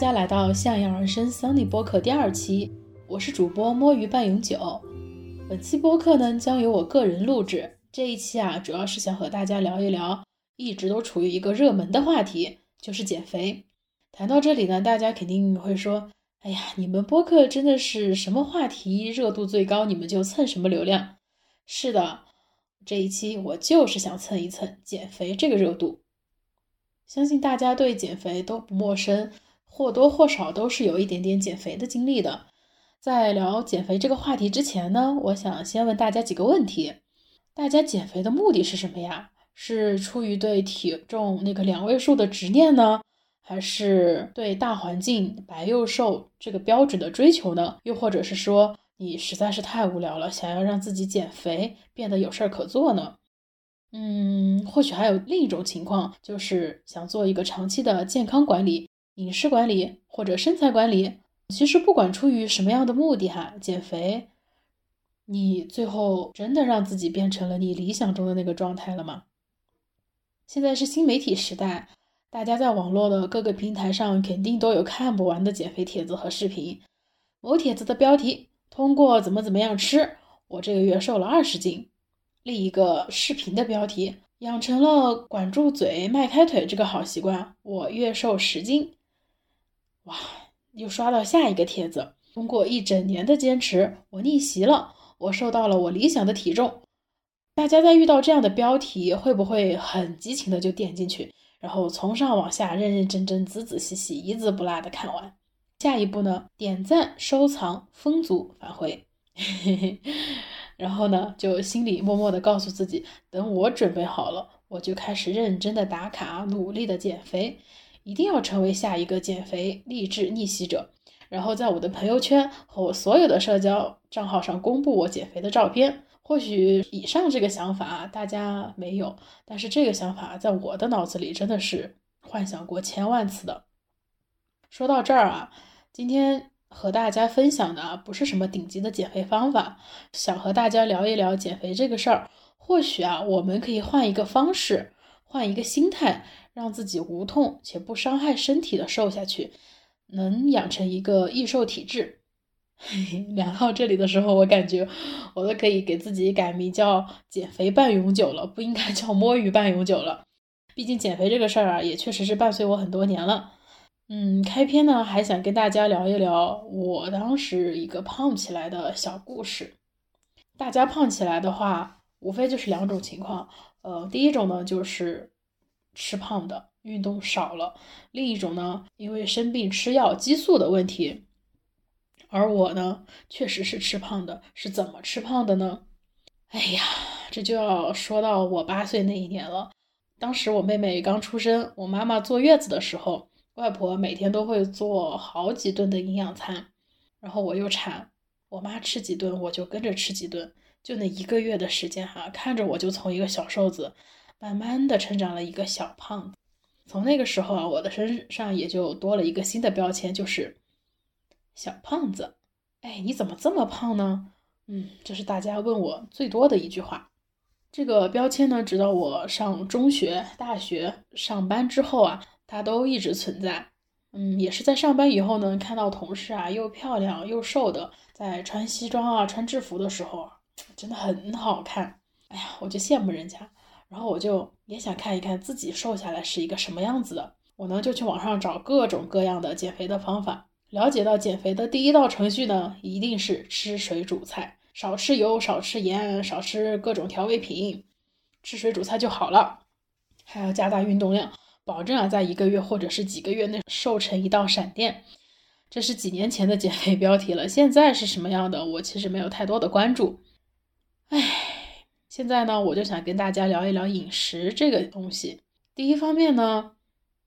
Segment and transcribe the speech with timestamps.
[0.00, 2.72] 家来到向阳而生 Sunny 播客第二期，
[3.06, 4.80] 我是主播摸鱼半永久。
[5.46, 7.76] 本期播客呢将由我个人录制。
[7.92, 10.24] 这一期啊，主要是想和大家聊一聊
[10.56, 13.66] 一直都处于一个热门的话题，就是减肥。
[14.10, 21.16] 谈到这里呢，大家肯定会说：“哎呀，你们播客真的是什么话题热度最高，你们就蹭什么流量。”
[21.68, 22.20] 是的，
[22.86, 26.00] 这一期我就是想蹭一蹭减肥这个热度。
[27.06, 29.30] 相信大家对减肥都不陌生。
[29.70, 32.46] 或多或少都是有一点点减肥的经历的。
[33.00, 36.92] 在聊减肥这个话题之前呢，我想先问大家几个问题：
[37.54, 39.30] 大家减肥的目的是什么呀？
[39.54, 43.00] 是出于对体重那个两位数的执念呢，
[43.40, 47.78] 还是对大环境白又瘦这个标准的追求呢？
[47.84, 53.14] 又或者是说你实在是太无聊了，想要让自己减肥变得有事儿可做呢？
[53.92, 58.88] 嗯，或许还有另一种情况，就是想做一个长期的健康管理。
[59.20, 61.18] 饮食管理或者身材管理，
[61.50, 64.28] 其实不管出于什么样的目的哈，减肥，
[65.26, 69.24] 你最后真的让自己变成了你理想中的那个状态了吗？
[70.46, 71.90] 现在是新媒体时代，
[72.30, 76.80] 大家在网络的各个平台上肯定都有看不完的减肥帖子和视频。
[77.42, 80.16] 某帖子的标题：通过怎么怎么样吃，
[80.48, 81.90] 我这个月瘦了二十斤。
[82.42, 88.94] 另一个视频的标题：养成了管住嘴、迈开腿这个好习惯，我月瘦十斤。
[90.10, 90.16] 哇，
[90.72, 92.14] 又刷到下一个帖子。
[92.34, 96.82] 通过一整年的坚持，我逆袭了，我瘦到了我理想的体重。
[97.54, 105.32] 大家在遇到这样的标题，会不会很激情的就点进去，然后从上往下认认真真、仔仔细细、一字不落的看完？
[105.78, 106.46] 下一步呢？
[106.56, 109.04] 点赞、收藏、分组返回。
[110.76, 117.58] 然后呢，就心里默默的告诉自己，等我准备好了，我就开始认真的打卡，努力的减肥。
[118.02, 120.90] 一定要成为下一个减肥励志逆袭者，
[121.28, 126.04] 然后在我的朋友圈和我所有的社交账号上公布我减肥的照片。
[126.22, 133.64] 或许以上这个想法大家没有，但是这个想法在我的脑子里真的是幻想过千万次的。
[134.68, 135.50] 说到这儿啊，
[135.92, 139.78] 今天和大家分享的不是什么顶级的减肥方法，
[140.12, 142.30] 想和大家聊一聊减肥这个事儿。
[142.56, 144.92] 或许啊，我们可以换一个方式，
[145.24, 146.24] 换一个心态。
[146.52, 149.52] 让自己无痛且不伤害身体的瘦下去，
[150.08, 152.18] 能养成一个易瘦体质。
[153.36, 154.88] 聊到这里的时候，我感觉
[155.34, 160.24] 我都可以给自己改名叫“减肥半永久”了，不应该叫“摸鱼半永久”了。
[160.74, 163.52] 毕竟减肥这个事儿啊，也确实是伴随我很多年了。
[164.08, 169.74] 嗯，开篇呢，还想跟大家聊一聊我当时一个胖起来的小故事。
[170.56, 173.48] 大家胖起来的话，无非就是两种情况。
[173.82, 175.30] 呃，第一种呢，就是。
[175.94, 177.74] 吃胖的，运动少了；
[178.10, 181.26] 另一种呢，因为生病吃药激素的问题。
[182.28, 185.82] 而我呢，确实是吃胖的，是怎么吃胖的呢？
[186.48, 186.82] 哎呀，
[187.30, 189.70] 这就要说到我八岁那一年了。
[190.18, 196.68] 当时我妹妹刚出生，我妈妈坐月子的时候，外婆每天都会做好几顿的营养餐，
[197.20, 198.10] 然后我又馋，
[198.48, 200.52] 我妈吃几顿我就跟着吃几顿，
[200.82, 203.94] 就那一个月的时间哈，看着我就从一个小瘦子。
[204.42, 206.36] 慢慢的成长了一个小胖子，
[206.86, 210.56] 从那个时候啊，我的身上也就多了一个新的标签，就是
[211.54, 212.36] 小胖子。
[212.80, 214.32] 哎，你怎么这么胖呢？
[214.66, 217.10] 嗯，这是大家问我最多的一句话。
[217.70, 223.68] 这个标签呢，直到我上中学、大学、上班之后啊，它都一直存在。
[224.12, 230.38] 嗯，也是在上班以后呢，看到同事啊又漂亮又瘦的，在穿西装啊、穿制服的时候啊，
[230.74, 232.00] 真的很好看。
[232.28, 233.38] 哎呀，我就羡慕人家。
[233.90, 237.34] 然后我就也想看一看自己瘦下来是一个什么样子的。
[237.56, 247.84] 我呢就去网上找各种各样的减肥的方法，了解到减肥的第一道程序呢，一定是吃水煮菜，少吃油，少吃盐，少吃各种调味品，
[248.42, 249.58] 吃水煮菜就好了。
[250.24, 251.32] 还要加大运动量，
[251.64, 255.02] 保证啊在一个月或者是几个月内瘦成一道闪电。
[255.68, 258.64] 这是几年前的减肥标题了，现在是什么样的？
[258.64, 260.20] 我其实没有太多的关注。
[261.08, 261.49] 唉。
[262.10, 265.42] 现在呢，我就想跟大家聊一聊饮食这个东西。
[265.76, 266.72] 第一方面呢，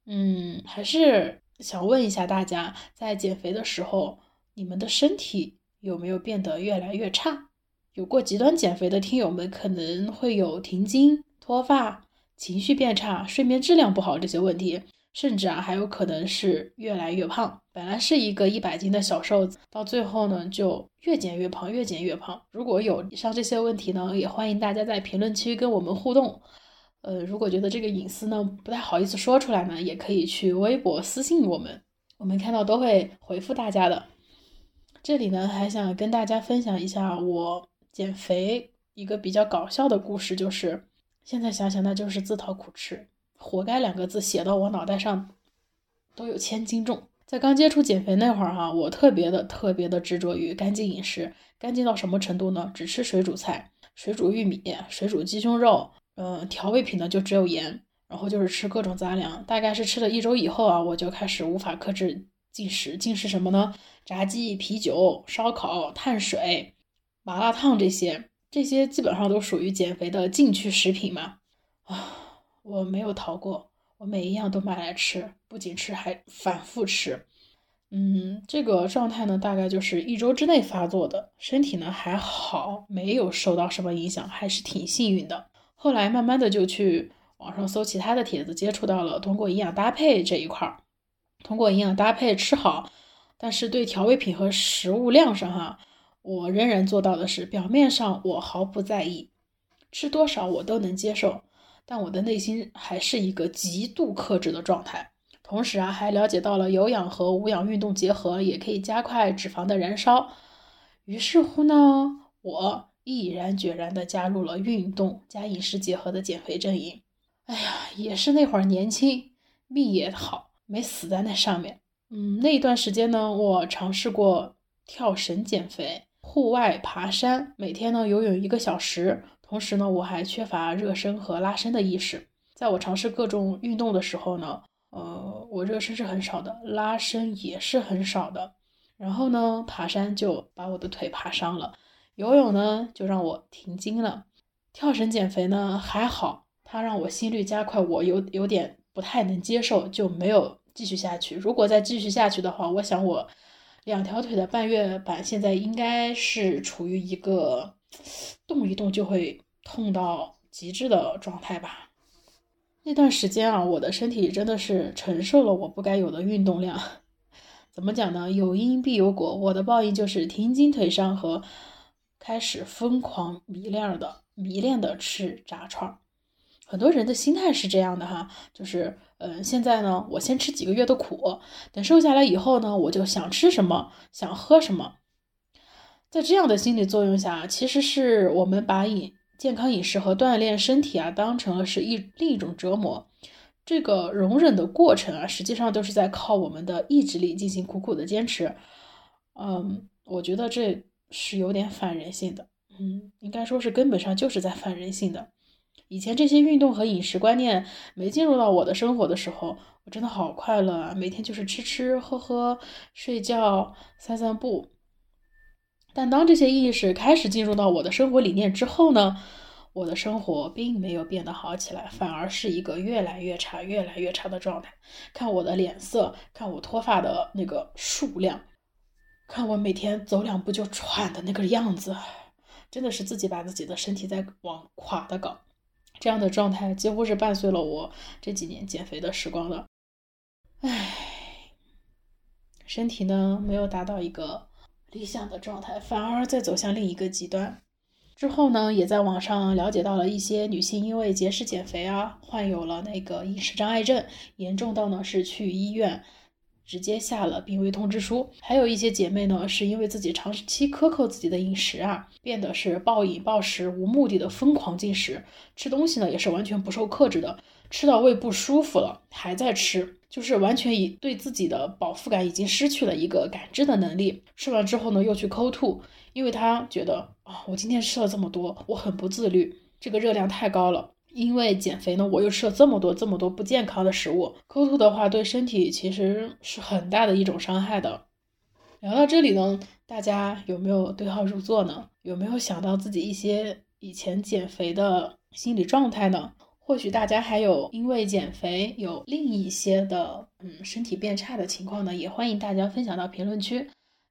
[0.06, 4.20] 嗯，还是想问一下大家，在减肥的时候，
[4.56, 7.48] 你们的身体有没有变得越来越差？
[7.94, 14.82] 有过极端减肥的听友们可能会有停经、脱发、情绪变差、睡眠质量不好这些问题。
[15.14, 17.60] 甚至啊，还有可能是越来越胖。
[17.72, 22.42] 本来是一个一百斤的小瘦子，到最后呢，就越减越胖，越减越胖。
[22.52, 26.42] 如果有以上这些问题呢，也欢迎大家在评论区跟我们互动。
[27.02, 31.82] 呃，如果觉得这个隐私呢不太好意思说出来呢，也可以去微博私信我们。
[32.18, 34.06] 我们看到都会回复大家的。
[35.02, 40.82] 这里呢，还想跟大家分享一下我减肥一个比较搞笑的故事，就是
[41.24, 43.10] 现在想想那就是自讨苦吃，
[43.44, 45.32] 活该两个字写到我脑袋上
[46.16, 47.04] 都有千斤重。
[47.26, 52.72] 在刚接触减肥那会儿哈，我特别的特别的执着于干净饮食，干净到什么程度呢？
[52.74, 59.44] 只吃水煮菜、水煮玉米、水煮鸡胸肉，嗯，调味品呢就只有盐，然后就是吃各种杂粮。
[59.46, 63.74] 大概是吃了一周以后啊，我就开始无法克制进食，进食什么呢？
[64.06, 66.76] 炸鸡、啤酒、烧烤、碳水、
[67.24, 71.38] 麻辣烫这些，这些基本上都属于减肥的禁区食品嘛。
[71.86, 72.23] 啊，
[72.64, 73.70] 我没有逃过。
[74.00, 77.26] 我每一样都买来吃，不仅吃还反复吃，
[77.90, 85.46] 嗯，这个状态呢，大概就是一周之内发作的，身体呢还好，没有受到什么影响，还是挺幸运的。
[85.76, 90.84] 后来慢慢的就去网上搜其他的帖子，接触到了通过营养搭配这一块儿，
[91.44, 92.92] 通过营养搭配吃好，
[93.38, 95.80] 但是对调味品和食物量上哈，
[96.24, 99.30] 我仍然做到的是表面上我毫不在意，
[99.94, 101.42] 吃多少我都能接受。
[101.86, 105.12] 但我的内心还是一个极度克制的状态，
[105.44, 110.32] 同时啊，还了解到了有氧和无氧运动结合也可以加快脂肪的燃烧。
[111.06, 117.02] 于是乎呢，我毅然决然地加入了运动加饮食结合的减肥阵营。
[117.46, 119.32] 哎呀，也是那会儿年轻，
[119.68, 121.82] 命也好，没死在那上面。
[122.10, 129.26] 嗯，那一段时间呢，我尝试过跳绳减肥、户外爬山，每天呢游泳一个小时。
[129.54, 132.28] 同时呢，我还缺乏热身和拉伸的意识。
[132.56, 134.60] 在我尝试各种运动的时候呢，
[134.90, 138.56] 呃，我热身是很少的，拉伸也是很少的。
[138.98, 141.72] 然后呢，爬山就把我的腿爬伤了，
[142.16, 144.26] 游泳呢就让我停经了。
[144.72, 151.36] 跳绳减肥呢还好，它让我心率加快，我有有点不太能接受，就没有继续下去。
[151.36, 153.28] 如果再继续下去的话，我想我
[153.84, 157.76] 两条腿的半月板现在应该是处于一个
[158.48, 159.40] 动一动就会。
[159.64, 161.90] 痛到极致的状态吧。
[162.84, 166.80] 那段时间啊，我的身体真的是承受了我不该有的运动量。
[167.72, 168.30] 怎么讲呢？
[168.30, 171.42] 有因必有果，我的报应就是停经腿伤和
[172.20, 175.98] 开始疯狂迷恋的迷恋的吃炸串。
[176.66, 181.40] 很多人的心态是这样的哈，就是嗯，现在呢，我先吃几个月的苦，
[181.72, 184.96] 等瘦下来以后呢，我就想吃什么想喝什么。
[186.10, 189.14] 在这样的心理作用下，其实是我们把饮
[189.44, 193.12] 健康饮食和锻炼身体啊，当成了是一另一种折磨。
[193.66, 198.56] 这个容忍的过程啊，实际上都是在靠我们的意志力进行苦苦的坚持。
[199.38, 202.48] 嗯，我觉得这是有点反人性的。
[202.80, 205.28] 嗯，应该说是根本上就是在反人性的。
[205.90, 210.94] 以前这些运动和饮食观念没进入到我的生活的时候，我真的好快乐啊！
[210.96, 212.58] 每天就是吃吃喝喝、
[212.94, 214.70] 睡觉、散散步。
[215.94, 219.16] 但当这些意识开始进入到我的生活理念之后呢，
[219.74, 224.74] 我的生活并没有变得好起来，反而是一个越来越差、越来越差的状态。
[225.14, 228.42] 看我的脸色，看我脱发的那个数量，
[229.28, 231.96] 看我每天走两步就喘的那个样子，
[232.72, 235.42] 真的是自己把自己的身体在往垮的搞。
[236.00, 239.68] 这样的状态几乎是伴随了我这几年减肥的时光的。
[240.62, 241.52] 唉，
[242.66, 244.48] 身体呢没有达到一个。
[244.94, 247.62] 理想的状态，反而在走向另一个极端。
[248.16, 256.04] 之后呢，也在网上了解到了一些女性因为节食减肥啊，患有了那个饮食障碍症，严重到呢是去医院
[256.66, 258.30] 直接下了病危通知书。
[258.42, 265.24] 还有一些姐妹呢，是因为自己长期克扣自己的饮食啊，变得是暴饮暴食、无目的的疯狂进食，
[265.56, 267.38] 吃东西呢也是完全不受克制的，
[267.70, 269.98] 吃到胃不舒服了还在吃。
[270.10, 275.82] 就是完全以对自己的饱腹感已经失去了一个感知的能力，吃完之后呢又去抠吐，
[276.14, 280.92] 因为他觉得啊我今天吃了这么多，我很不自律，这个热量太高了。
[281.14, 288.06] 因为减肥呢，我又吃了这么多这么多不健康的食物，抠吐的话对身体其实是很大的一种伤害的。
[288.80, 291.88] 聊到这里呢，大家有没有对号入座呢？
[292.02, 296.34] 有没有想到自己一些以前减肥的心理状态呢？
[296.60, 303.70] 或许大家还有因为减肥有另一些的嗯身体变差的情况呢，也欢迎大家分享到评论区，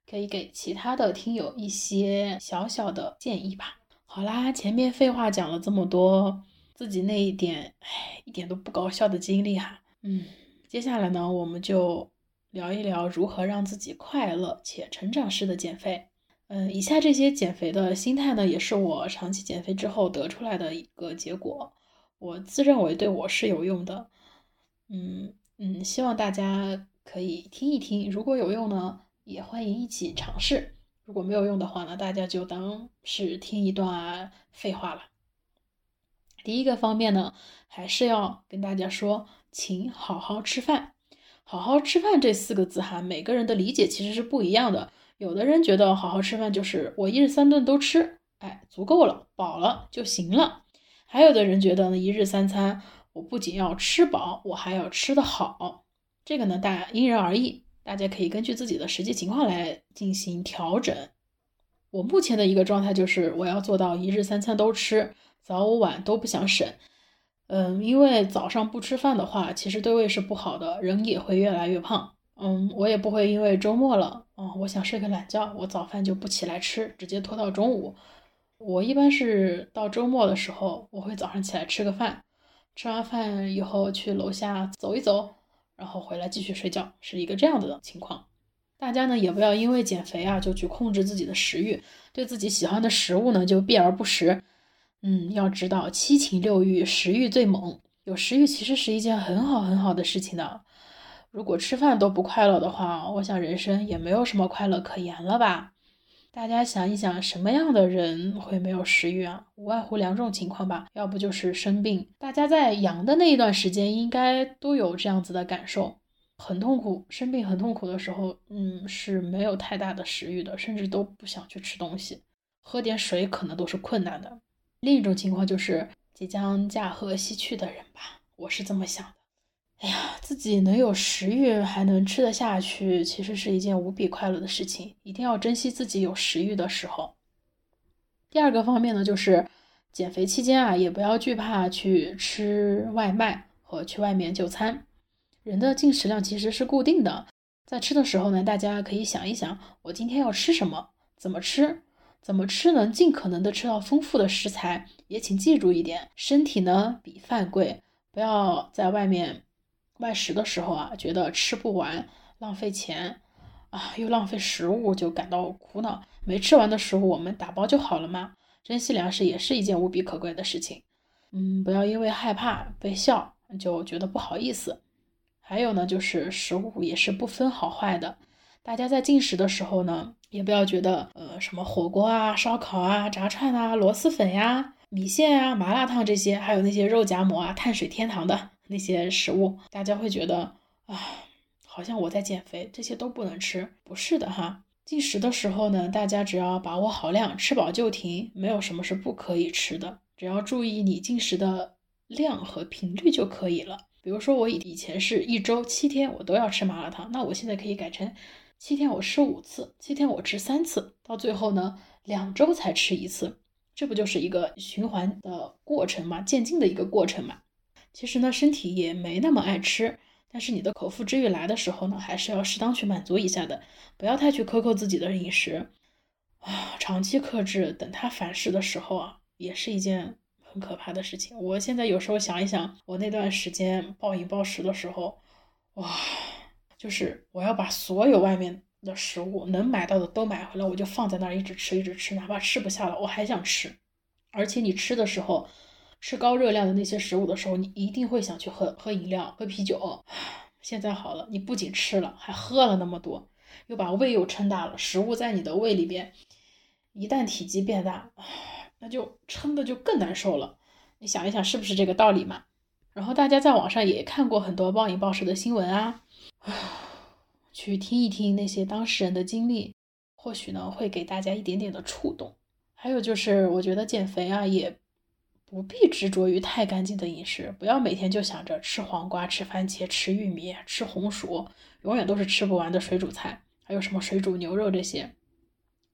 [0.09, 3.79] 可以给其他的听友一些小小的建议吧。
[4.05, 6.41] 好啦，前面废话讲了这么多，
[6.83, 10.25] 自己那一点唉一点都不搞笑的经历哈，嗯，
[10.67, 12.11] 接下来呢我们就
[12.51, 16.09] 聊一聊如何让自己快乐且成长式的减肥。
[16.47, 21.71] 嗯，以下这些减肥的心态呢，也是我长期减肥之后得出来的一个结果。
[22.19, 24.09] 我自认为对我是有用的，
[24.89, 30.73] 嗯嗯，希望大家可以听一听，如果有用呢，也欢迎一起尝试；
[31.05, 35.03] 如果没有用的话呢，大家就当是听一段废话了。
[36.43, 37.33] 第一个方面呢，
[37.67, 40.93] 还是要跟大家说，请好好吃饭。
[41.45, 44.91] 好好吃饭这四个字哈，每个人的理解其实是不一样的。
[45.17, 50.63] 有的人觉得好好吃饭就是我一日三顿都吃，哎，足够了，饱了就行了。
[51.05, 52.81] 还有的人觉得呢，一日三餐
[53.13, 55.85] 我不仅要吃饱，我还要吃得好。
[56.25, 60.95] 这个呢，大家因人而异，大家可以根据自己的实际情况来进行调整。
[61.91, 66.67] 我目前的一个状态就是我要做到一日三餐都吃，早午晚都不想省。
[67.47, 72.13] 嗯，因为早上不吃饭的话，其实对胃是不好的，人也会越来越胖。
[72.35, 77.93] 嗯，我也不会因为周末了，嗯，我想睡个懒觉，我早饭就不起来吃，直接拖到中午。
[78.57, 82.23] 我一般是到周末的时候，我会早上起来吃个饭，
[82.75, 85.35] 吃完饭以后去楼下走一走，
[85.75, 88.25] 然后回来继续睡觉，是一个这样的情况。
[88.77, 91.83] 大家呢也不要因为减肥啊就去控制自己的食欲，
[92.13, 94.41] 对自己喜欢的食物呢就避而不食。
[95.03, 97.79] 嗯，要知道七情六欲，食欲最猛。
[98.05, 100.61] 有食欲其实是一件很好很好的事情的。
[101.29, 105.73] 如果吃饭都不快乐的话，我想人生也没有什么快乐可言了吧？
[106.31, 109.45] 大家想一想，什么样的人会没有食欲啊？
[109.55, 112.09] 无外乎两种情况吧，要不就是生病。
[112.17, 115.95] 大家在阳的那一段时间，应该都有这样子的感受，
[116.37, 122.23] 很痛苦，生病很痛苦的时候，嗯，是没有太大的食欲的，甚至都不想去吃东西，
[122.63, 124.39] 喝点水可能都是困难的。
[124.83, 129.13] 另一种情况就是即将驾鹤西去的人吧，我是这么想的。
[129.77, 134.93] 哎呀，自己能有食欲还能吃得下去，其实是一件无比快乐的事情。
[135.03, 137.15] 一定要珍惜自己有食欲的时候。
[138.29, 139.47] 第二个方面呢，就是
[139.93, 144.85] 减肥期间啊，也不要惧怕去吃外卖和去外面就餐。
[145.43, 147.25] 人的进食量其实是固定的，
[147.65, 151.83] 在吃的时候呢，大家可以想一想，我今天要吃什么，怎么吃。
[152.23, 154.87] 怎么吃能尽可能的吃到丰富的食材？
[155.07, 159.43] 也请记住一点，身体呢比饭贵，不要在外面
[159.97, 162.07] 外食的时候啊，觉得吃不完
[162.39, 163.19] 浪费钱
[163.71, 166.01] 啊，又浪费食物就感到苦恼。
[166.23, 168.31] 没吃完的食物我们打包就好了嘛。
[168.63, 170.81] 珍惜粮食也是一件无比可贵的事情。
[171.31, 174.79] 嗯，不要因为害怕被笑就觉得不好意思。
[175.41, 178.17] 还有呢，就是食物也是不分好坏的。
[178.63, 190.55] 大家在进食的时候呢，也不要觉得，呃，什么火锅啊、烧烤啊、炸串啊、螺蛳粉呀、米线啊、麻辣烫这些，还有那些肉夹馍啊、碳水天堂的那些食物，大家会觉得
[190.85, 190.97] 啊，
[191.65, 193.67] 好像我在减肥，这些都不能吃。
[193.83, 201.73] 不是的哈，进食的时候呢，大家只要把握好量，吃饱就停，没有什么是不可以吃的，只要注意你进食的
[202.07, 203.77] 量和频率就可以了。
[204.01, 208.09] 比如说我以以前是一周七天我都要吃麻辣烫，那我现在可以改成。
[208.57, 213.41] 七天我吃五次，七天我吃三次，到最后呢，两周才吃一次，
[213.75, 217.41] 这不就是一个循环的过程嘛，渐进的一个过程嘛。
[217.91, 219.99] 其实呢，身体也没那么爱吃，
[220.31, 223.61] 但是你的口腹之欲来的时候呢，还是要适当去满足一下的，
[223.97, 225.69] 不要太去苛扣自己的饮食
[226.39, 226.75] 啊。
[226.79, 231.37] 长期克制，等它反噬的时候啊，也是一件很可怕的事情。
[231.37, 235.19] 我现在有时候想一想，我那段时间暴饮暴食的时候，
[235.73, 235.91] 哇。
[236.83, 243.73] 就是我要把所有外面的食物能买到的都买回来，我就放在那儿一直吃一直吃，哪怕吃不下了，我还想吃。
[244.33, 245.47] 而且你吃的时候，
[246.01, 250.03] 吃高热量的那些食物的时候，你一定会想去喝喝饮料、喝啤酒。
[250.59, 253.29] 现在好了，你不仅吃了，还喝了那么多，
[253.67, 254.77] 又把胃又撑大了。
[254.77, 256.11] 食物在你的胃里边，
[256.91, 258.11] 一旦体积变大，
[258.79, 260.57] 那就撑的就更难受了。
[260.99, 262.43] 你想一想，是不是这个道理嘛？
[262.91, 266.01] 然后大家在网上也看过很多暴饮暴食的新闻啊。
[267.51, 269.75] 去听一听那些当事人的经历，
[270.15, 272.35] 或许呢会给大家一点点的触动。
[272.73, 274.77] 还有就是，我觉得减肥啊，也
[275.45, 281.47] 不必执着于太干净的饮食，不要每天就想着吃黄瓜、吃番茄、吃玉米、吃红薯，
[281.83, 285.13] 永远都是吃不完的水煮菜，还有什么水煮牛肉这些。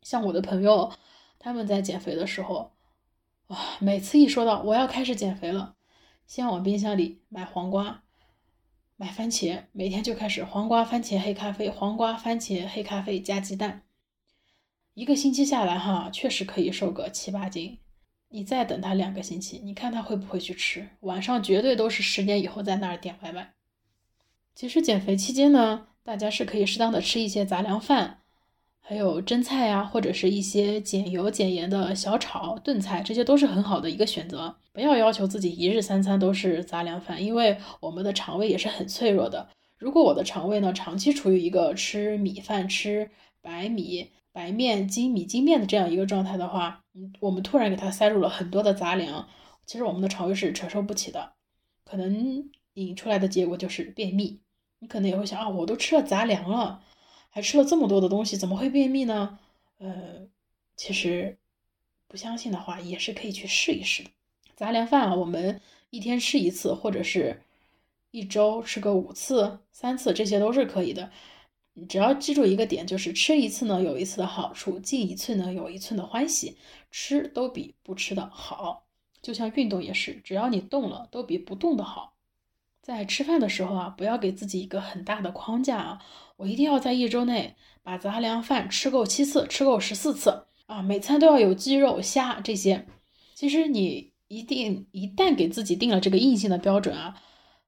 [0.02, 0.92] 像我的朋友，
[1.38, 2.72] 他们在减肥的时候，
[3.48, 5.76] 哇，每次一说到我要开始减肥了，
[6.26, 8.02] 先往冰箱里买黄瓜。
[9.02, 13.84] 买番茄，每天就开始黄瓜、番茄、黑咖啡，黄瓜、番茄、黑咖啡加鸡蛋，
[14.94, 17.78] 一个星期下来哈，确实可以瘦个七八斤。
[18.28, 20.90] 你再等他两个星期，你看他会不会去吃？
[21.00, 23.54] 晚上绝对都是十点以后在那儿点外卖。
[24.54, 28.19] 其实减肥期间呢，大家是可以适当的吃一些杂粮饭。
[28.90, 34.56] 还有蒸菜呀，或者是一些减油减盐的小炒炖菜，这些都是很好的一个选择。
[34.74, 39.48] 不要要求自己一日三餐都是杂粮饭，因为我们的肠胃也是很脆弱的。
[39.78, 43.12] 如果我的肠胃呢长期处于一个吃米饭、吃
[43.44, 49.28] 白米、白面、精米、精面的这样一个状态的话，嗯，我们突然给它塞入了很多的杂粮，
[49.68, 51.34] 其实我们的肠胃是承受不起的，
[51.86, 54.42] 可能引出来的结果就是便秘。
[54.80, 56.82] 你可能也会想啊，我都吃了杂粮了，
[57.30, 59.40] 还吃了这么多的东西，怎么会便秘呢？
[59.78, 60.28] 呃，
[60.76, 61.38] 其实
[62.08, 64.10] 不相信的话，也是可以去试一试的。
[64.56, 67.42] 杂粮饭啊，我们一天吃一次，或者是。
[68.12, 71.12] 一周吃个五次、三次，这些都是可以的。
[71.74, 76.58] 你只要记住一个点，就是吃一次呢有一次的好处，进一次呢有一寸的欢喜。
[76.90, 78.88] 吃都比不吃的好，
[79.22, 82.16] 就像运动也是，只要你动了，都比不动的好。
[82.82, 86.04] 在吃饭的时候啊，不要给自己一个很大的框架啊，
[86.40, 87.54] 我一定要在一周内
[87.84, 92.86] 把杂粮饭吃够七次，吃够十四次啊，每餐都要有鸡肉、虾这些。
[93.36, 97.22] 其实你一定一旦给自己定了这个硬性的标准啊。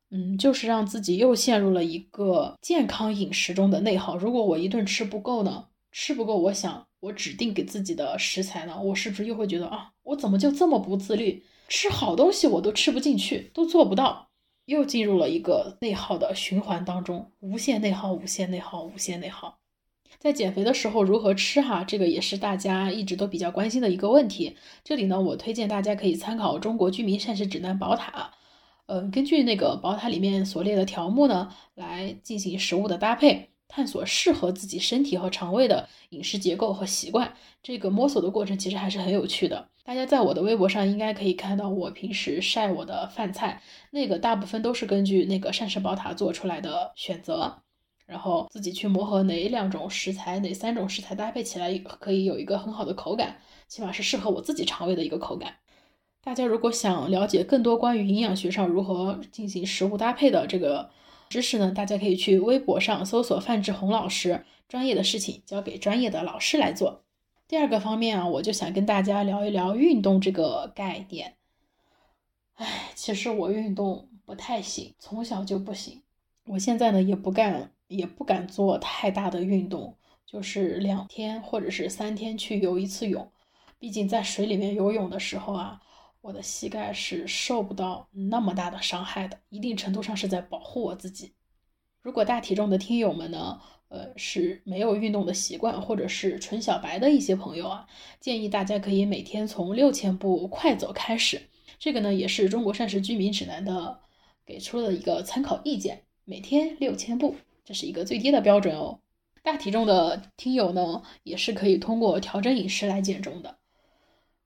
[0.09, 4.15] 嗯，就是让自己又陷入了一个健康饮食中的内耗。
[4.15, 5.65] 如果我一顿吃不够呢？
[5.91, 11.43] 吃不够，我想我指定给自己的食材呢，我是不是又会觉得啊，我怎么就这么不自律？
[11.67, 14.30] 吃好东西我都吃不进去，都做不到，
[14.65, 19.57] 又进入了一个内耗的循环当中，无限内耗，无限内耗，无限内耗。
[20.19, 21.83] 在减肥的时候如何吃哈？
[21.83, 24.55] 这个也是大家一直都比较关心的一个问题。
[24.83, 28.31] 这里呢，我推荐大家可以参考《中国居民膳食指南宝塔》。
[28.87, 37.33] 嗯，根据那个宝塔里面所列的条目呢，来进行食物的搭配，探索适合自己身体和肠胃的饮食结构和习惯。
[37.63, 39.69] 这个摸索的过程其实还是很有趣的。
[39.83, 43.61] 大家在我的微博上应该可以看到我平时晒我的饭菜，
[43.91, 47.61] 那个大部分都是根据那个膳食宝塔做出来的选择，
[48.05, 53.37] 然后自己去磨合哪两种食材，哪三种食材搭配起来可以有一个很好的口感，
[53.67, 55.55] 起码是适合我自己肠胃的一个口感。
[56.23, 60.91] 大家如果想了解更多关于营养学上如何进行食物搭配的这个
[61.31, 67.05] 知识呢，大家可以去微博上搜索范志红老师，专业的事情交给专业的老师来做。
[67.47, 71.35] 第二个方面啊，我就想跟大家聊一聊运动这个概念。
[72.55, 76.01] 哎，其实我运动不太行，从小就不行。
[76.47, 83.31] 我现在呢也不干，也不敢做太大的运动，就是两天或者是三天去游一次泳。
[83.79, 85.79] 毕竟在水里面游泳的时候啊。
[86.21, 91.33] 我的膝盖是受不到那么大的伤害的，一定程度上是在保护我自己。
[91.99, 97.87] 如果大体重的听友们呢，呃是没有运动的习惯，或者是纯小白的一些朋友啊，
[98.19, 101.49] 建议大家可以每天从六千步快走开始。
[101.79, 103.99] 这个呢也是中国膳食居民指南的
[104.45, 108.99] 给出的一个参考意见，每天六千步，这是一个最低的标准哦。
[109.41, 113.57] 大体重的听友呢，也是可以通过调整饮食来减重的。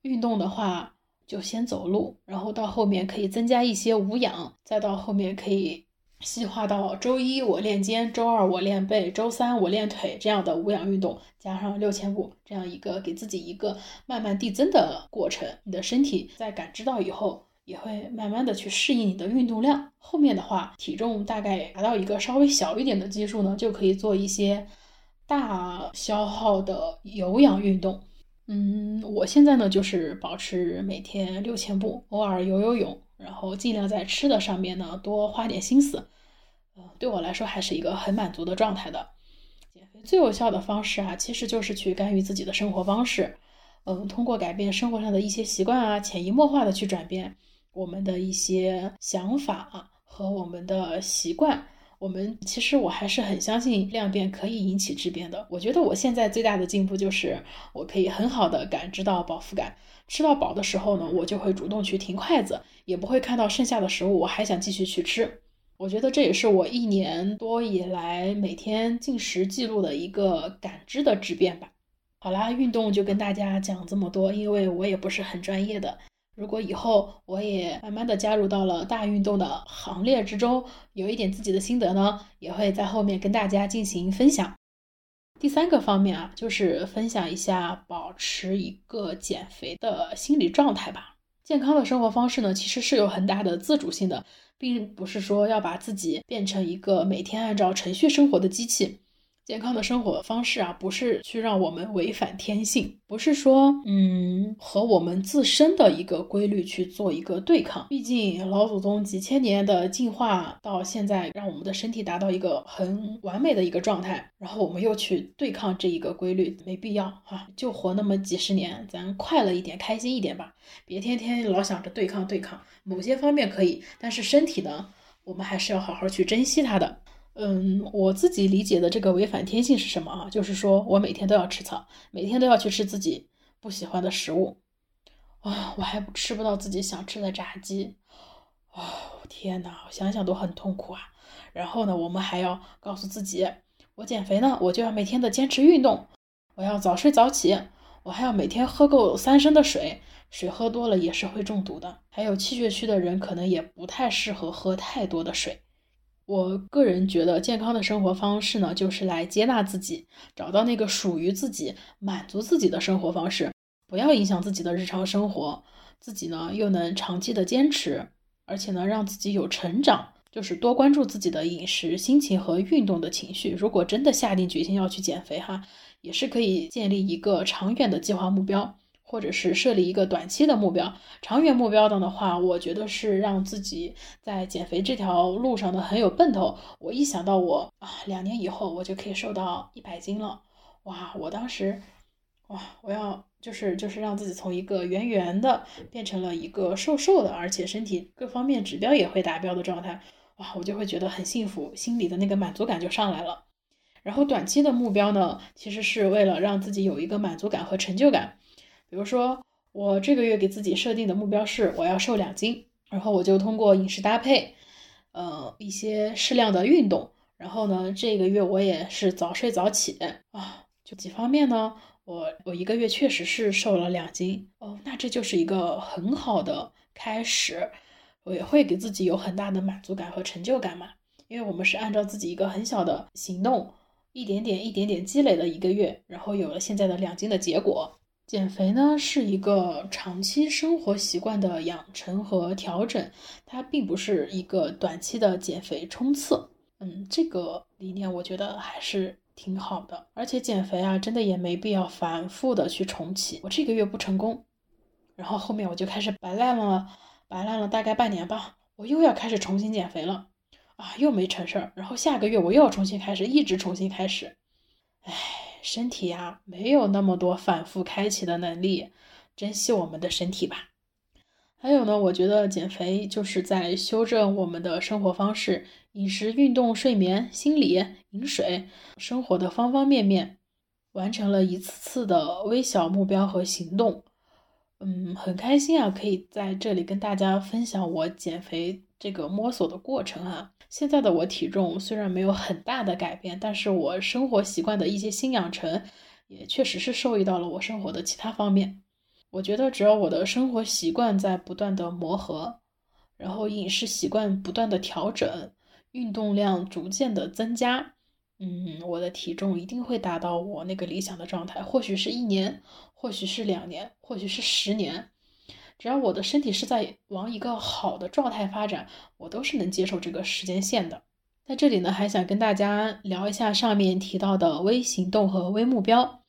[0.04, 0.95] 运动的话。
[1.28, 5.86] 就先走路，然后到后面可以增加一些无氧，再到后面可以
[6.22, 15.48] 细化到周一我练肩，周二我练背，周三我练腿这样的无氧运动，加上六千步这样一个给自己一个慢慢递增的过程。
[15.64, 19.92] 你的身体在感知到以后，也会慢慢的去适应你的运动量。
[19.98, 24.66] 后面的话，体重大概达到一个稍微小一点的基数呢，就可以做一些
[25.28, 28.00] 大消耗的有氧运动。
[28.48, 36.10] 嗯，我现在呢就是保持每天六千步，偶尔游游泳，然后尽量在吃的上面呢多花点心思。
[36.76, 39.10] 呃，对我来说还是一个很满足的状态的。
[39.74, 43.36] 减肥最有效的方式啊，其实就是去干预自己的生活方式。
[43.86, 47.36] 嗯，通过改变生活上的一些习惯啊，潜移默化的去转变
[47.74, 51.66] 我们的一些想法啊和我们的习惯。
[52.06, 55.48] 我们其实我还是很相信量变可以引起质变的。
[55.50, 57.36] 我觉得我现在最大的进步就是
[57.74, 59.76] 我可以很好的感知到饱腹感，
[60.08, 65.42] 吃到饱的时候呢，我就会主动去停筷子，也不会看到剩下的食物我还想继续去吃。
[65.78, 71.72] 我觉得这也是我一年多以来每天进食记录的一个感知的质变吧。
[72.20, 75.98] 好啦，运动就跟大家讲这么多，因为我也不是很专业的。
[76.36, 84.54] 如果以后我也慢慢的加入到了大运动的行列之中，有一点自己的心得呢，也会在后面跟大家进行分享。
[85.40, 91.16] 第三个方面啊，就是分享一下保持一个减肥的心理状态吧。
[91.44, 94.26] 健康的生活方式呢，其实是有很大的自主性的，
[94.58, 99.00] 并不是说要把自己变成一个每天按照程序生活的机器。
[99.46, 107.86] 健康的生活方式啊，不是去让我们违反天性，不是说，嗯，和我们自身的一个规律去做一个对抗。
[107.88, 117.48] 毕竟老祖宗几千年的进化到现在，让我们的身体达到一个很完美的一个状态，然后我们又去对抗这一个规律，没必要哈。
[117.56, 120.56] 就活那么几十年，咱快乐一点，开心一点吧，
[120.88, 122.60] 别天天老想着对抗对抗。
[122.84, 124.88] 某些方面可以，但是身体呢，
[125.24, 126.98] 我们还是要好好去珍惜它的。
[127.38, 130.30] 嗯，我自己理解的这个违反天性是什么啊？
[130.30, 134.58] 就是说我每天都要吃草，每天都要去吃自己不喜欢的食物，
[135.42, 137.98] 啊，我还吃不到自己想吃的炸鸡，
[138.74, 138.82] 哦，
[139.28, 141.02] 天哪，想想都很痛苦啊。
[141.52, 143.46] 然后呢，我们还要告诉自己，
[143.96, 146.08] 我减肥呢，我就要每天的坚持运动，
[146.56, 147.58] 我要早睡早起，
[148.04, 152.00] 我还要每天喝够三升的水，水喝多了也是会中毒的。
[152.10, 155.65] 还有气血虚的人，可能也不太适合喝太多的水。
[156.26, 163.52] 我个人觉得，健康的生活方式呢，就是来接纳自己，找到那个属于自己、满足自己的生活方式，
[163.88, 165.64] 不要影响自己的日常生活，
[166.00, 168.08] 自己呢又能长期的坚持，
[168.48, 173.52] 而且呢让自己有成长，就是多关注自己的饮食、心情和运动的情绪。
[173.52, 175.62] 如果真的下定决心要去减肥哈，
[176.02, 178.80] 也是可以建立一个长远的计划目标。
[179.16, 186.58] 或者是设立一个短期的目标，长远目标的的话，我觉得是让自己在减肥这条路上呢很有奔头。
[186.80, 190.42] 我一想到我啊，两年以后我就可以瘦到一百斤了，
[190.84, 191.14] 哇！
[191.18, 191.82] 我当时，
[192.48, 192.60] 哇！
[192.82, 200.02] 我要就是就是让自己从一个圆圆的变成了一个瘦瘦的，而且身体各方面指标也会达标的状态，
[200.40, 200.48] 哇！
[200.58, 203.46] 我就会觉得很幸福，心里的那个满足感就上来了。
[204.04, 208.38] 然后短期的目标呢，其实是为了让自己有一个满足感和成就感。
[208.96, 214.56] 比如说，我这个月给自己设定的目标是我要瘦两斤，然后我就通过饮食搭配，
[215.12, 220.00] 呃，一些适量的运动，然后呢，这个月我也是早睡早起
[220.32, 227.70] 啊，就几方面呢，我我一个月确实是瘦了两斤哦，那这就是一个很好的开始，
[228.24, 230.92] 我也会给自己有很大的满足感和成就感嘛，
[231.28, 233.74] 因为我们是按照自己一个很小的行动，
[234.14, 238.00] 一点点一点点积累了一个月，然后有了现在的两斤的结果。
[238.28, 243.12] 减肥呢是一个长期生活习惯的养成和调整，
[243.46, 246.50] 它并不是一个短期的减肥冲刺。
[246.80, 250.08] 嗯，这个理念我觉得还是挺好的。
[250.14, 253.40] 而且减肥啊，真的也没必要反复的去重启。
[253.44, 254.44] 我这个月不成功，
[255.16, 256.88] 然后后面我就开始白烂了，
[257.28, 260.28] 白烂了大概半年吧，我又要开始重新减肥了，
[260.78, 261.72] 啊，又没成事儿。
[261.76, 264.36] 然后下个月我又要重新开始，一直重新开始，
[265.04, 265.14] 唉。
[265.66, 268.92] 身体呀，没有那么多反复开启的能力，
[269.36, 270.70] 珍惜我们的身体吧。
[271.58, 278.66] 还有呢，我觉得减肥就是在修正我们的生活方式，饮食、运动、睡眠、心理、饮水，
[278.98, 280.38] 生活的方方面面，
[280.92, 284.04] 完成了一次次的微小目标和行动。
[284.80, 290.52] 嗯，很开心啊，可以在这里跟大家分享我减肥这个摸索的过程哈。
[290.70, 295.82] 现在的我体重虽然没有很大的改变，但是我生活习惯的一些新养成，
[296.28, 298.82] 也确实是受益到了我生活的其他方面。
[299.30, 302.60] 我觉得只要我的生活习惯在不断的磨合，
[303.18, 305.52] 然后饮食习惯不断的调整，
[305.92, 307.94] 运动量逐渐的增加，
[308.40, 311.62] 嗯，我的体重一定会达到我那个理想的状态。
[311.62, 312.62] 或许是一年，
[312.94, 315.10] 或许是两年，或许是十年。
[315.78, 321.02] 只要我的身体是在往一个好的状态发展，我都是能接受这个时间线的。
[321.46, 326.22] 在这里呢，还想跟大家聊一下上面提到的微行动和微目标。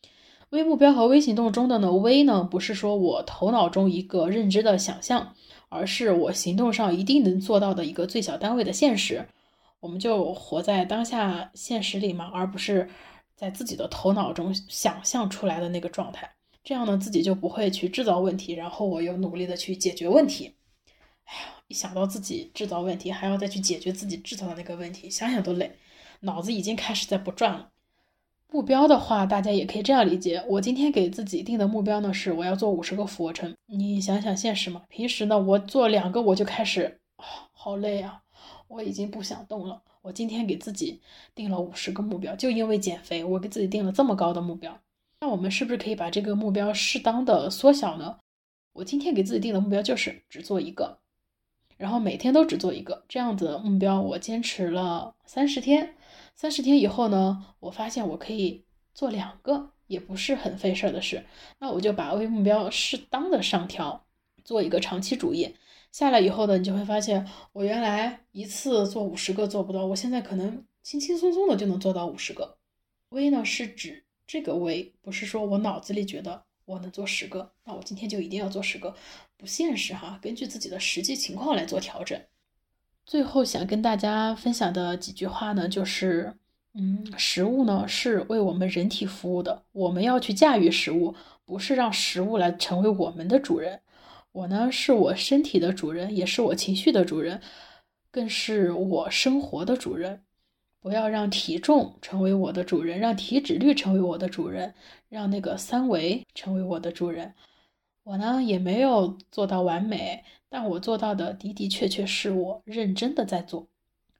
[0.50, 5.34] 微目标和微行动中的呢，微呢不是说我头脑中一个认知的想象，
[5.68, 9.26] 而是我行动上一定能做到的一个最小单位的现实。
[9.80, 12.88] 我们就活在当下现实里嘛，而不是
[13.34, 16.35] 在自己的头脑中想象出来的那个状态。
[16.66, 20.56] 这样呢，自己就不会去制造问题，然后我又努力的去解决问题。
[21.22, 25.76] 哎呀，一想到自己制造问题，还要再去解决自己制造的那个问题，想想都累，
[26.22, 27.70] 脑子已经开始在不转了。
[28.50, 33.54] 目标的话，大家也可以这样理解：我今天给自己定的目标呢，是我要做五十个俯卧撑。
[33.66, 38.22] 你想想现实嘛，平时呢，我做两个我就开始啊，好累啊，
[38.66, 39.82] 我已经不想动了。
[40.02, 41.00] 我今天给自己
[41.32, 44.76] 定了五十个目标，就因为减肥，我给自己定了这么高的目标。
[45.18, 48.18] 那我们是不是可以把这个目标适当的缩小呢？
[48.74, 50.98] 我今天给自己定的目标就是只做一个，
[51.78, 55.96] 然后每天都只做一个，这样子的目标我坚持了三十天。
[56.34, 61.24] 三十天以后呢，我发现我可以做两个，也不是很费事儿的事。
[61.58, 64.06] 那我就把微目标适当的上调，
[64.44, 65.54] 做一个长期主义。
[65.90, 72.58] 下来以后呢，你就会发现我原来一次做五十个做不到，我现在可能轻轻松松的就能做到五十个。
[73.08, 74.05] 微呢是指。
[74.26, 78.94] 这个微不是说我脑子里觉得我能做十个，那我今天就一定要做十个，
[79.36, 80.18] 不现实哈。
[80.20, 82.20] 根据自己的实际情况来做调整。
[83.04, 86.34] 最后想跟大家分享的几句话呢，就是，
[86.74, 93.80] 嗯，食物呢是为我们人体服务的，我们要去驾驭食物，不是让食物来成为我们的主人。
[94.32, 97.40] 我呢是我身体的主人，也是我情绪的主人，
[98.10, 100.25] 更是我生活的主人。
[100.86, 104.72] 不要让体重成为我的主人，让体脂率成为我的主人，
[105.08, 107.34] 让那个三围成为我的主人。
[108.04, 113.66] 我呢也没有做到完美，但我做到的的的确确是我认真的在做。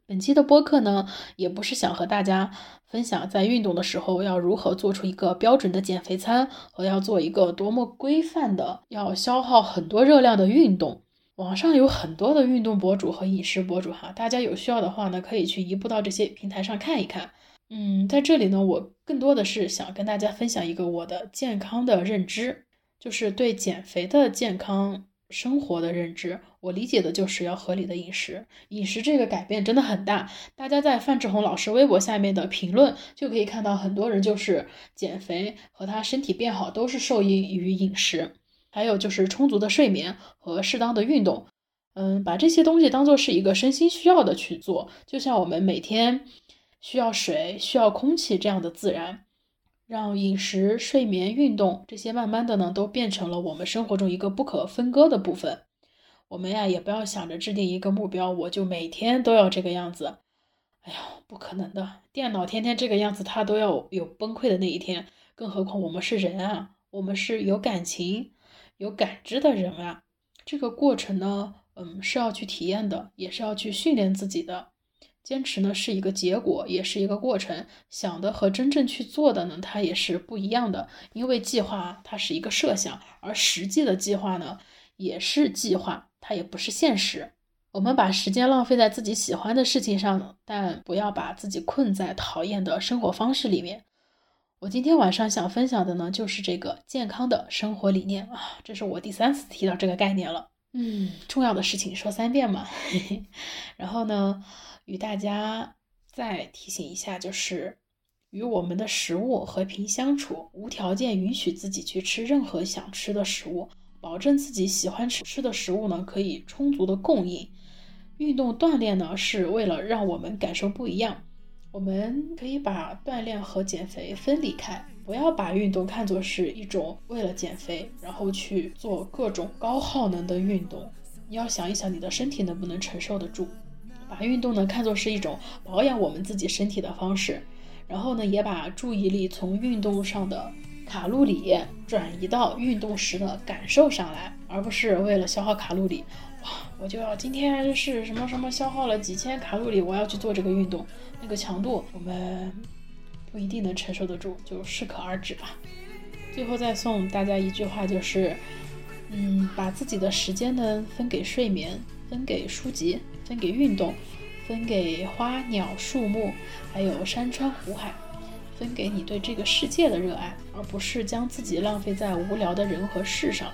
[0.09, 2.51] 本期的播客呢，也不是想和大家
[2.89, 11.03] 分享在运动的时候要如何做出一个标准的减肥餐，和要做一个多么规范的、要消耗很多热量的运动。
[11.37, 17.31] 网上有很多的运动博主和饮食博主哈，大家有需要的话呢，可以去移步到这些平台上看一看。
[17.69, 22.65] 嗯，在这里呢，我更多的是想跟大家分享一个我的健康的认知，
[22.99, 25.05] 就是对减肥的健康。
[25.29, 28.47] 生活的认知，我理解的就是要合理的饮食。
[28.69, 38.35] 饮食这个改变真的很大，大家在范志红老师微博下面的评论就可以看到，很多人就是减肥和他身体变好都是受益于饮食，
[38.77, 41.47] 还有就是充足的睡眠和适当的运动。
[41.95, 46.27] 嗯，把这些东西当做是一个身心需要的去做，就像我们每天
[46.83, 49.25] 需要水、需要空气这样的自然。
[49.87, 55.63] 让饮食、睡眠、运动这些慢慢的呢，都变成了我们生活中一个不可分割的部分。
[56.29, 60.19] 我们呀，也不要想着制定一个目标，我就每天都要这个样子。
[60.83, 65.07] 哎呀，不可能的，电脑天天这个样子，它都要有崩溃的那一天。
[65.35, 68.33] 更何况我们是人啊，我们是有感情、
[68.79, 70.03] 有感知的人啊。
[70.45, 74.69] 这个过程呢，嗯，是要去体验的，也是要去训练自己的。
[75.23, 77.67] 坚持呢是一个结果，也是一个过程。
[77.91, 80.89] 想的和真正去做的呢，它也是不一样的。
[81.15, 84.59] 因为计划它是一个设想，而实际的计划呢
[84.97, 87.33] 也是计划，它也不是现实。
[87.73, 93.85] 我们把时间浪费在自己喜欢的事情上，但不要把自己困在讨厌的生活方式里面。
[94.59, 100.49] 我今天晚上想分享的呢，就是这个健康的生活理念啊，这是我第三次提到这个概念了。
[100.73, 102.67] 嗯，重要的事情说三遍嘛。
[103.77, 104.43] 然后呢？
[104.87, 105.75] 与大家
[106.11, 107.77] 再提醒一下，就是
[108.31, 113.69] 与我们的食物和平相处，无条件允许自己去吃任何想吃的食物，
[114.01, 117.51] 保证自己喜欢吃吃的食物呢可以充足的供应。
[118.19, 121.25] 运动锻炼呢是为了让我们感受不一样，
[121.77, 130.91] 我们可以把锻炼和减肥分离开，不要把运动看作是一种为了减肥然后去做各种高耗能的运动。
[131.29, 133.47] 你要想一想你的身体能不能承受得住。
[134.09, 137.43] 把运动呢看作是一种保养我们自己身体的方式，
[137.87, 140.51] 然后呢也把注意力从运动上的
[140.87, 146.05] 卡路里转移到运动时的感受上来，而不是为了消耗卡路里。
[146.79, 150.87] 我就要今天是什么什么消耗了几千卡路里，我要去做这个运动，
[151.21, 152.53] 那个强度我们
[153.33, 155.57] 不一定能承受得住，就适可而止吧。
[156.35, 158.37] 最后再送大家一句话，就是，
[159.11, 163.01] 嗯，把自己的时间呢分给睡眠，分给书籍。
[163.27, 163.93] 分给运动，
[164.47, 166.33] 分给花鸟树木，
[166.73, 167.93] 还有山川湖海，
[168.57, 173.53] 分给你对这个世界的热爱，而不是将自己浪费在无聊的人和事上。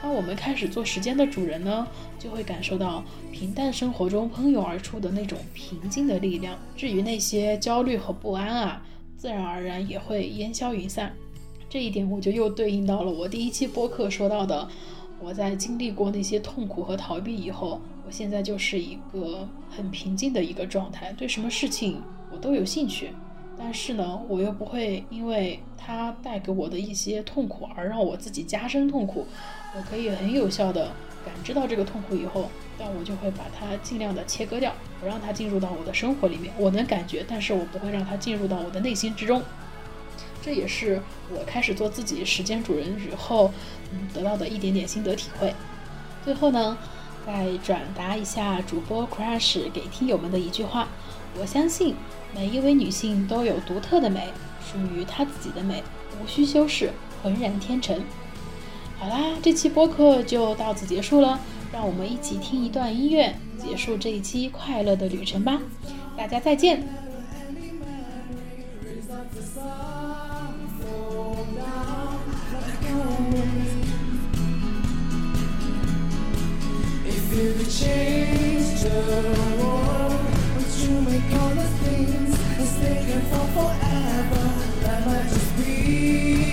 [0.00, 1.86] 当我们开始做时间的主人呢，
[2.18, 6.56] 就会感受到平淡生活中喷涌而出的那种平静的力量。
[6.76, 8.82] 至于那些焦虑和不安啊，
[9.16, 11.12] 自然而然也会烟消云散。
[11.68, 14.68] 这一点我就又对应到了我第一期播客说到的。
[15.20, 23.10] 我在经历过那些痛苦和逃避以后，我现在就是一个很平静的一个状态，对什么事情我都有兴趣，
[23.58, 29.26] 但是呢，我又不会因为它带给我的一些痛苦而让我自己加深痛苦。
[29.76, 30.92] 我可以很有效的
[31.24, 36.54] 感知到这个痛苦以后，但我就会把它尽量的切割掉，不让它进入到我的生活里面。
[36.56, 39.42] 我能感觉，但是我不会让它进入到我的内心之中。
[40.40, 43.52] 这也是我开始做自己时间主人以后，
[43.92, 45.52] 嗯，得到的一点点心得体会。
[46.24, 46.78] 最后呢，
[47.26, 50.88] 再转达一下主播 Crush 给听友们的一句话：
[51.38, 51.94] 我相信
[52.34, 54.28] 每一位女性都有独特的美
[54.60, 55.82] 属于她自己的美
[56.20, 56.90] 无需修饰
[57.22, 58.00] 浑然天成。
[58.98, 61.38] 好啦这期播客就到此结束了
[61.72, 65.60] 让我们一起听一段音乐结束这一期快乐的旅程吧。
[66.16, 66.82] 大家再见。
[77.06, 79.57] If you could change the
[83.22, 84.44] for forever.
[84.82, 86.47] That might just be.